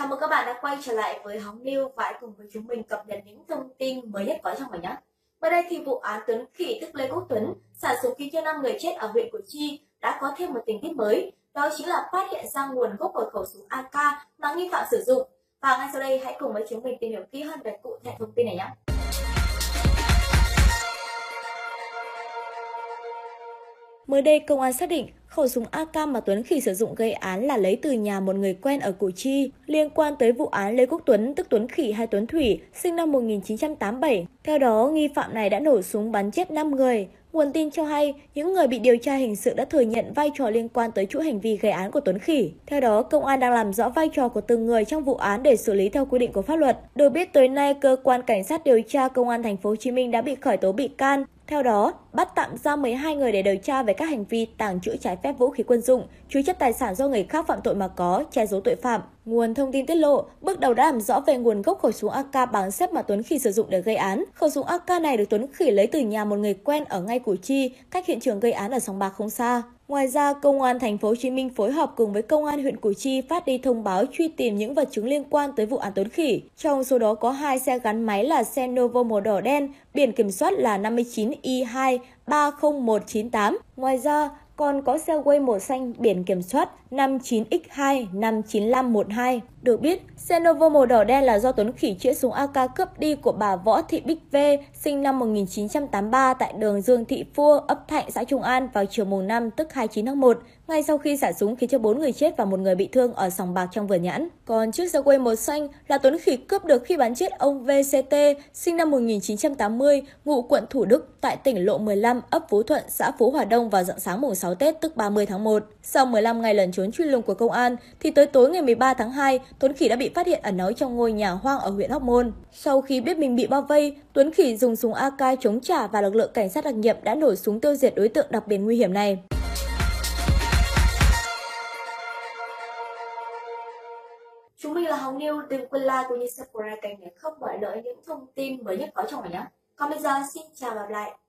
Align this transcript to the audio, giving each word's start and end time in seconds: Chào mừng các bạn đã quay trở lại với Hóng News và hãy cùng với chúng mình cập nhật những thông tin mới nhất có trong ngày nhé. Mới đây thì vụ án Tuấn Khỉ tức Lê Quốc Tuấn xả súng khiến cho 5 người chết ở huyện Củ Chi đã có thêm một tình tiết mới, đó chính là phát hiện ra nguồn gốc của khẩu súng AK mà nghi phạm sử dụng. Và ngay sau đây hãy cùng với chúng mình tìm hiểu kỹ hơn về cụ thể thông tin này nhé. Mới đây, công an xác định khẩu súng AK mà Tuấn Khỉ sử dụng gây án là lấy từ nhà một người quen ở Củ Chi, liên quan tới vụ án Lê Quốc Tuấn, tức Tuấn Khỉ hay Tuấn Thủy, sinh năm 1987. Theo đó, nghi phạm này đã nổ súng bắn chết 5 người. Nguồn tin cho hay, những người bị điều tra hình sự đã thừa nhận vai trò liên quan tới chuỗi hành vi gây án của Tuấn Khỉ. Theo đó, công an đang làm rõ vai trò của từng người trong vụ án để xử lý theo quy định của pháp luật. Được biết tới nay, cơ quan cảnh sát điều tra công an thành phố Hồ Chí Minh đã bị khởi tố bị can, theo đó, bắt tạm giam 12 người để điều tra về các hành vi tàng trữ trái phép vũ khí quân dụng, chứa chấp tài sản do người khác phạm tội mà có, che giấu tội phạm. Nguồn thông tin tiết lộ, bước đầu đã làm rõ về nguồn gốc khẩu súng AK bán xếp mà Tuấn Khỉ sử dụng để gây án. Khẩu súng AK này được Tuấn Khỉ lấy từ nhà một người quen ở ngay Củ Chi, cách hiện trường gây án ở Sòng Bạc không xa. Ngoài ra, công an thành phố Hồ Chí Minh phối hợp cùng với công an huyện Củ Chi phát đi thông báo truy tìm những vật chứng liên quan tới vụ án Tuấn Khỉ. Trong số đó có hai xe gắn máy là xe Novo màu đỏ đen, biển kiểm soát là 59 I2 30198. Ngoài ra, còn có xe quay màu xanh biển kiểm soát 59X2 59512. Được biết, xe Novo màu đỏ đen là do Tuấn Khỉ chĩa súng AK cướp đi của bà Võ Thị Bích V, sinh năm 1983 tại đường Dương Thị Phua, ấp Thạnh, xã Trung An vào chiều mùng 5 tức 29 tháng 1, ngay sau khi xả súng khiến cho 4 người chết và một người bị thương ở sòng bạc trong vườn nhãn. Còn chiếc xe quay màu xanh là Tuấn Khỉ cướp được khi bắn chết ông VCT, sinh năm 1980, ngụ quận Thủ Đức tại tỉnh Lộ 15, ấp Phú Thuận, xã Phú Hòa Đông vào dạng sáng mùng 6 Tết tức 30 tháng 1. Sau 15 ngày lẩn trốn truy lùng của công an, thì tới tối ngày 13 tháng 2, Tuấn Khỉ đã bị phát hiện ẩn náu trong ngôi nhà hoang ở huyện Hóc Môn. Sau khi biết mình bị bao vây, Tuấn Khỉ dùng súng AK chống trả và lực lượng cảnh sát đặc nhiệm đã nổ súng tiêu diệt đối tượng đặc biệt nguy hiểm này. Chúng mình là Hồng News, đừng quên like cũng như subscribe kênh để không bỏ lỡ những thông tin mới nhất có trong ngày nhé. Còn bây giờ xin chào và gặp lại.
Chào 0.00 0.08
mừng 0.08 0.20
các 0.20 0.30
bạn 0.30 0.46
đã 0.46 0.58
quay 0.60 0.78
trở 0.82 0.92
lại 0.92 1.20
với 1.24 1.38
Hóng 1.38 1.62
News 1.62 1.88
và 1.96 2.04
hãy 2.04 2.14
cùng 2.20 2.34
với 2.38 2.46
chúng 2.52 2.66
mình 2.66 2.82
cập 2.82 3.08
nhật 3.08 3.18
những 3.24 3.44
thông 3.48 3.68
tin 3.78 4.12
mới 4.12 4.24
nhất 4.24 4.40
có 4.42 4.54
trong 4.58 4.70
ngày 4.70 4.80
nhé. 4.80 4.96
Mới 5.40 5.50
đây 5.50 5.64
thì 5.68 5.78
vụ 5.84 5.98
án 5.98 6.20
Tuấn 6.26 6.44
Khỉ 6.54 6.78
tức 6.80 6.94
Lê 6.94 7.08
Quốc 7.08 7.26
Tuấn 7.28 7.54
xả 7.74 7.96
súng 8.02 8.14
khiến 8.18 8.28
cho 8.32 8.40
5 8.40 8.62
người 8.62 8.76
chết 8.80 8.94
ở 8.98 9.06
huyện 9.06 9.30
Củ 9.32 9.38
Chi 9.46 9.80
đã 10.00 10.18
có 10.20 10.32
thêm 10.36 10.52
một 10.52 10.60
tình 10.66 10.80
tiết 10.82 10.92
mới, 10.96 11.32
đó 11.54 11.68
chính 11.76 11.88
là 11.88 12.08
phát 12.12 12.30
hiện 12.32 12.44
ra 12.48 12.66
nguồn 12.66 12.96
gốc 12.96 13.10
của 13.14 13.30
khẩu 13.32 13.46
súng 13.46 13.66
AK 13.68 13.94
mà 14.38 14.54
nghi 14.54 14.68
phạm 14.72 14.86
sử 14.90 15.02
dụng. 15.06 15.28
Và 15.60 15.78
ngay 15.78 15.88
sau 15.92 16.00
đây 16.00 16.18
hãy 16.18 16.36
cùng 16.38 16.52
với 16.52 16.66
chúng 16.70 16.82
mình 16.82 16.98
tìm 17.00 17.10
hiểu 17.10 17.22
kỹ 17.32 17.42
hơn 17.42 17.60
về 17.64 17.78
cụ 17.82 17.98
thể 18.04 18.12
thông 18.18 18.32
tin 18.32 18.46
này 18.46 18.56
nhé. 18.56 18.89
Mới 24.06 24.22
đây, 24.22 24.40
công 24.40 24.60
an 24.60 24.72
xác 24.72 24.88
định 24.88 25.06
khẩu 25.26 25.48
súng 25.48 25.64
AK 25.70 25.96
mà 26.08 26.20
Tuấn 26.20 26.42
Khỉ 26.42 26.60
sử 26.60 26.74
dụng 26.74 26.94
gây 26.94 27.12
án 27.12 27.44
là 27.44 27.56
lấy 27.56 27.76
từ 27.76 27.92
nhà 27.92 28.20
một 28.20 28.36
người 28.36 28.54
quen 28.54 28.80
ở 28.80 28.92
Củ 28.92 29.10
Chi, 29.10 29.50
liên 29.66 29.90
quan 29.90 30.14
tới 30.18 30.32
vụ 30.32 30.46
án 30.46 30.76
Lê 30.76 30.86
Quốc 30.86 31.02
Tuấn, 31.06 31.34
tức 31.34 31.46
Tuấn 31.50 31.68
Khỉ 31.68 31.92
hay 31.92 32.06
Tuấn 32.06 32.26
Thủy, 32.26 32.60
sinh 32.74 32.96
năm 32.96 33.12
1987. 33.12 34.26
Theo 34.44 34.58
đó, 34.58 34.90
nghi 34.92 35.08
phạm 35.14 35.34
này 35.34 35.50
đã 35.50 35.60
nổ 35.60 35.82
súng 35.82 36.12
bắn 36.12 36.30
chết 36.30 36.50
5 36.50 36.76
người. 36.76 37.08
Nguồn 37.32 37.52
tin 37.52 37.70
cho 37.70 37.84
hay, 37.84 38.14
những 38.34 38.54
người 38.54 38.66
bị 38.66 38.78
điều 38.78 38.96
tra 38.96 39.14
hình 39.14 39.36
sự 39.36 39.54
đã 39.54 39.64
thừa 39.64 39.80
nhận 39.80 40.12
vai 40.12 40.30
trò 40.38 40.50
liên 40.50 40.68
quan 40.68 40.90
tới 40.92 41.06
chuỗi 41.06 41.24
hành 41.24 41.40
vi 41.40 41.56
gây 41.56 41.72
án 41.72 41.90
của 41.90 42.00
Tuấn 42.00 42.18
Khỉ. 42.18 42.52
Theo 42.66 42.80
đó, 42.80 43.02
công 43.02 43.24
an 43.24 43.40
đang 43.40 43.52
làm 43.52 43.72
rõ 43.72 43.88
vai 43.88 44.08
trò 44.08 44.28
của 44.28 44.40
từng 44.40 44.66
người 44.66 44.84
trong 44.84 45.04
vụ 45.04 45.14
án 45.14 45.42
để 45.42 45.56
xử 45.56 45.74
lý 45.74 45.88
theo 45.88 46.04
quy 46.04 46.18
định 46.18 46.32
của 46.32 46.42
pháp 46.42 46.56
luật. 46.56 46.78
Được 46.94 47.08
biết 47.08 47.32
tới 47.32 47.48
nay, 47.48 47.74
cơ 47.74 47.96
quan 48.02 48.22
cảnh 48.22 48.44
sát 48.44 48.64
điều 48.64 48.80
tra 48.82 49.08
công 49.08 49.28
an 49.28 49.42
thành 49.42 49.56
phố 49.56 49.70
Hồ 49.70 49.76
Chí 49.76 49.90
Minh 49.90 50.10
đã 50.10 50.22
bị 50.22 50.34
khởi 50.34 50.56
tố 50.56 50.72
bị 50.72 50.88
can, 50.88 51.24
theo 51.50 51.62
đó, 51.62 51.92
bắt 52.12 52.28
tạm 52.34 52.56
giam 52.56 52.82
12 52.82 53.16
người 53.16 53.32
để 53.32 53.42
điều 53.42 53.56
tra 53.56 53.82
về 53.82 53.92
các 53.92 54.08
hành 54.08 54.24
vi 54.24 54.46
tàng 54.58 54.80
trữ 54.80 54.96
trái 54.96 55.16
phép 55.22 55.32
vũ 55.38 55.50
khí 55.50 55.62
quân 55.62 55.80
dụng, 55.80 56.06
chứa 56.28 56.42
chấp 56.42 56.58
tài 56.58 56.72
sản 56.72 56.94
do 56.94 57.08
người 57.08 57.24
khác 57.24 57.46
phạm 57.46 57.60
tội 57.64 57.74
mà 57.74 57.88
có, 57.88 58.24
che 58.30 58.46
giấu 58.46 58.60
tội 58.60 58.76
phạm. 58.76 59.00
Nguồn 59.24 59.54
thông 59.54 59.72
tin 59.72 59.86
tiết 59.86 59.94
lộ, 59.94 60.24
bước 60.40 60.60
đầu 60.60 60.74
đã 60.74 60.84
làm 60.84 61.00
rõ 61.00 61.20
về 61.20 61.36
nguồn 61.36 61.62
gốc 61.62 61.78
khẩu 61.82 61.92
súng 61.92 62.10
AK 62.10 62.52
bán 62.52 62.70
xếp 62.70 62.92
mà 62.92 63.02
Tuấn 63.02 63.22
Khỉ 63.22 63.38
sử 63.38 63.52
dụng 63.52 63.66
để 63.70 63.80
gây 63.80 63.96
án. 63.96 64.24
Khẩu 64.34 64.50
súng 64.50 64.66
AK 64.66 65.02
này 65.02 65.16
được 65.16 65.24
Tuấn 65.30 65.46
Khỉ 65.52 65.70
lấy 65.70 65.86
từ 65.86 66.00
nhà 66.00 66.24
một 66.24 66.36
người 66.36 66.54
quen 66.54 66.84
ở 66.84 67.00
ngay 67.00 67.18
Củ 67.18 67.36
Chi, 67.36 67.74
cách 67.90 68.06
hiện 68.06 68.20
trường 68.20 68.40
gây 68.40 68.52
án 68.52 68.70
ở 68.70 68.78
Sòng 68.78 68.98
Bạc 68.98 69.10
không 69.16 69.30
xa. 69.30 69.62
Ngoài 69.90 70.08
ra, 70.08 70.32
công 70.32 70.62
an 70.62 70.78
thành 70.78 70.98
phố 70.98 71.08
Hồ 71.08 71.14
Chí 71.14 71.30
Minh 71.30 71.50
phối 71.50 71.72
hợp 71.72 71.92
cùng 71.96 72.12
với 72.12 72.22
công 72.22 72.44
an 72.44 72.62
huyện 72.62 72.76
Củ 72.76 72.92
Chi 72.92 73.20
phát 73.20 73.46
đi 73.46 73.58
thông 73.58 73.84
báo 73.84 74.04
truy 74.12 74.28
tìm 74.28 74.56
những 74.56 74.74
vật 74.74 74.88
chứng 74.90 75.06
liên 75.06 75.24
quan 75.30 75.50
tới 75.56 75.66
vụ 75.66 75.76
án 75.76 75.92
Tuấn 75.94 76.08
Khỉ. 76.08 76.42
Trong 76.56 76.84
số 76.84 76.98
đó 76.98 77.14
có 77.14 77.30
hai 77.30 77.58
xe 77.58 77.78
gắn 77.78 78.02
máy 78.02 78.24
là 78.24 78.44
xe 78.44 78.66
Novo 78.66 79.02
màu 79.02 79.20
đỏ 79.20 79.40
đen, 79.40 79.68
biển 79.94 80.12
kiểm 80.12 80.30
soát 80.30 80.52
là 80.52 80.78
59 80.78 81.30
I2 81.42 81.98
30198. 82.30 83.58
Ngoài 83.76 83.98
ra, 83.98 84.30
còn 84.56 84.82
có 84.82 84.98
xe 84.98 85.14
quay 85.24 85.40
màu 85.40 85.58
xanh 85.58 85.92
biển 85.98 86.24
kiểm 86.24 86.42
soát 86.42 86.70
59X2 86.90 88.06
59512. 88.12 89.40
Được 89.62 89.80
biết, 89.80 90.02
xe 90.16 90.40
Novo 90.40 90.68
màu 90.68 90.86
đỏ 90.86 91.04
đen 91.04 91.24
là 91.24 91.38
do 91.38 91.52
Tuấn 91.52 91.72
Khỉ 91.72 91.96
chĩa 92.00 92.14
súng 92.14 92.32
AK 92.32 92.74
cướp 92.76 92.98
đi 92.98 93.14
của 93.14 93.32
bà 93.32 93.56
Võ 93.56 93.82
Thị 93.82 94.00
Bích 94.00 94.18
V, 94.32 94.36
sinh 94.74 95.02
năm 95.02 95.18
1983 95.18 96.34
tại 96.34 96.54
đường 96.58 96.80
Dương 96.80 97.04
Thị 97.04 97.24
Phua, 97.34 97.58
ấp 97.58 97.88
Thạnh, 97.88 98.10
xã 98.10 98.24
Trung 98.24 98.42
An 98.42 98.68
vào 98.72 98.84
chiều 98.84 99.04
mùng 99.04 99.26
5 99.26 99.50
tức 99.50 99.72
29 99.72 100.06
tháng 100.06 100.20
1, 100.20 100.38
ngay 100.68 100.82
sau 100.82 100.98
khi 100.98 101.16
xả 101.16 101.32
súng 101.32 101.56
khiến 101.56 101.70
cho 101.70 101.78
4 101.78 101.98
người 101.98 102.12
chết 102.12 102.36
và 102.36 102.44
một 102.44 102.60
người 102.60 102.74
bị 102.74 102.88
thương 102.92 103.14
ở 103.14 103.30
sòng 103.30 103.54
bạc 103.54 103.68
trong 103.72 103.86
vườn 103.86 104.02
nhãn. 104.02 104.28
Còn 104.44 104.72
chiếc 104.72 104.90
xe 104.90 105.00
quay 105.02 105.18
màu 105.18 105.34
xanh 105.34 105.68
là 105.88 105.98
Tuấn 105.98 106.18
Khỉ 106.18 106.36
cướp 106.36 106.64
được 106.64 106.84
khi 106.84 106.96
bắn 106.96 107.14
chết 107.14 107.32
ông 107.38 107.64
VCT, 107.64 108.14
sinh 108.52 108.76
năm 108.76 108.90
1980, 108.90 110.02
ngụ 110.24 110.42
quận 110.42 110.64
Thủ 110.70 110.84
Đức 110.84 111.16
tại 111.20 111.36
tỉnh 111.36 111.66
Lộ 111.66 111.78
15, 111.78 112.19
ấp 112.30 112.46
Phú 112.48 112.62
Thuận, 112.62 112.82
xã 112.88 113.10
Phú 113.18 113.30
Hòa 113.30 113.44
Đông 113.44 113.70
vào 113.70 113.84
dạng 113.84 114.00
sáng 114.00 114.20
mùng 114.20 114.34
6 114.34 114.54
Tết 114.54 114.80
tức 114.80 114.96
30 114.96 115.26
tháng 115.26 115.44
1. 115.44 115.62
Sau 115.82 116.06
15 116.06 116.42
ngày 116.42 116.54
lẩn 116.54 116.72
trốn 116.72 116.92
truy 116.92 117.04
lùng 117.04 117.22
của 117.22 117.34
công 117.34 117.50
an, 117.50 117.76
thì 118.00 118.10
tới 118.10 118.26
tối 118.26 118.50
ngày 118.50 118.62
13 118.62 118.94
tháng 118.94 119.10
2, 119.10 119.40
Tuấn 119.58 119.72
Khỉ 119.72 119.88
đã 119.88 119.96
bị 119.96 120.08
phát 120.14 120.26
hiện 120.26 120.40
ẩn 120.42 120.56
náu 120.56 120.72
trong 120.72 120.96
ngôi 120.96 121.12
nhà 121.12 121.30
hoang 121.30 121.58
ở 121.58 121.70
huyện 121.70 121.90
Hóc 121.90 122.02
Môn. 122.02 122.32
Sau 122.52 122.80
khi 122.80 123.00
biết 123.00 123.18
mình 123.18 123.36
bị 123.36 123.46
bao 123.46 123.62
vây, 123.62 123.96
Tuấn 124.12 124.32
Khỉ 124.32 124.56
dùng 124.56 124.76
súng 124.76 124.94
AK 124.94 125.40
chống 125.40 125.60
trả 125.60 125.86
và 125.86 126.00
lực 126.00 126.14
lượng 126.14 126.30
cảnh 126.34 126.48
sát 126.48 126.64
đặc 126.64 126.74
nhiệm 126.74 126.96
đã 127.02 127.14
nổ 127.14 127.34
súng 127.34 127.60
tiêu 127.60 127.74
diệt 127.74 127.94
đối 127.94 128.08
tượng 128.08 128.26
đặc 128.30 128.46
biệt 128.46 128.58
nguy 128.58 128.76
hiểm 128.76 128.92
này. 128.92 129.18
Chúng 134.62 134.74
mình 134.74 134.88
là 134.88 134.96
Hồng 134.96 135.18
News, 135.18 135.48
đừng 135.48 135.68
quên 135.68 135.82
like 135.82 136.04
cũng 136.08 136.18
như 136.18 136.26
subscribe 136.26 136.76
kênh 136.82 137.00
để 137.00 137.06
không 137.16 137.40
bỏ 137.40 137.48
lỡ 137.60 137.76
những 137.84 138.00
thông 138.06 138.26
tin 138.34 138.64
mới 138.64 138.76
nhất 138.76 138.90
có 138.94 139.04
trong 139.10 139.22
ngày 139.22 139.30
nhé. 139.30 139.44
Còn 139.76 139.90
bây 139.90 139.98
giờ 139.98 140.10
xin 140.34 140.42
chào 140.54 140.74
và 140.74 140.82
gặp 140.82 140.90
lại. 140.90 141.20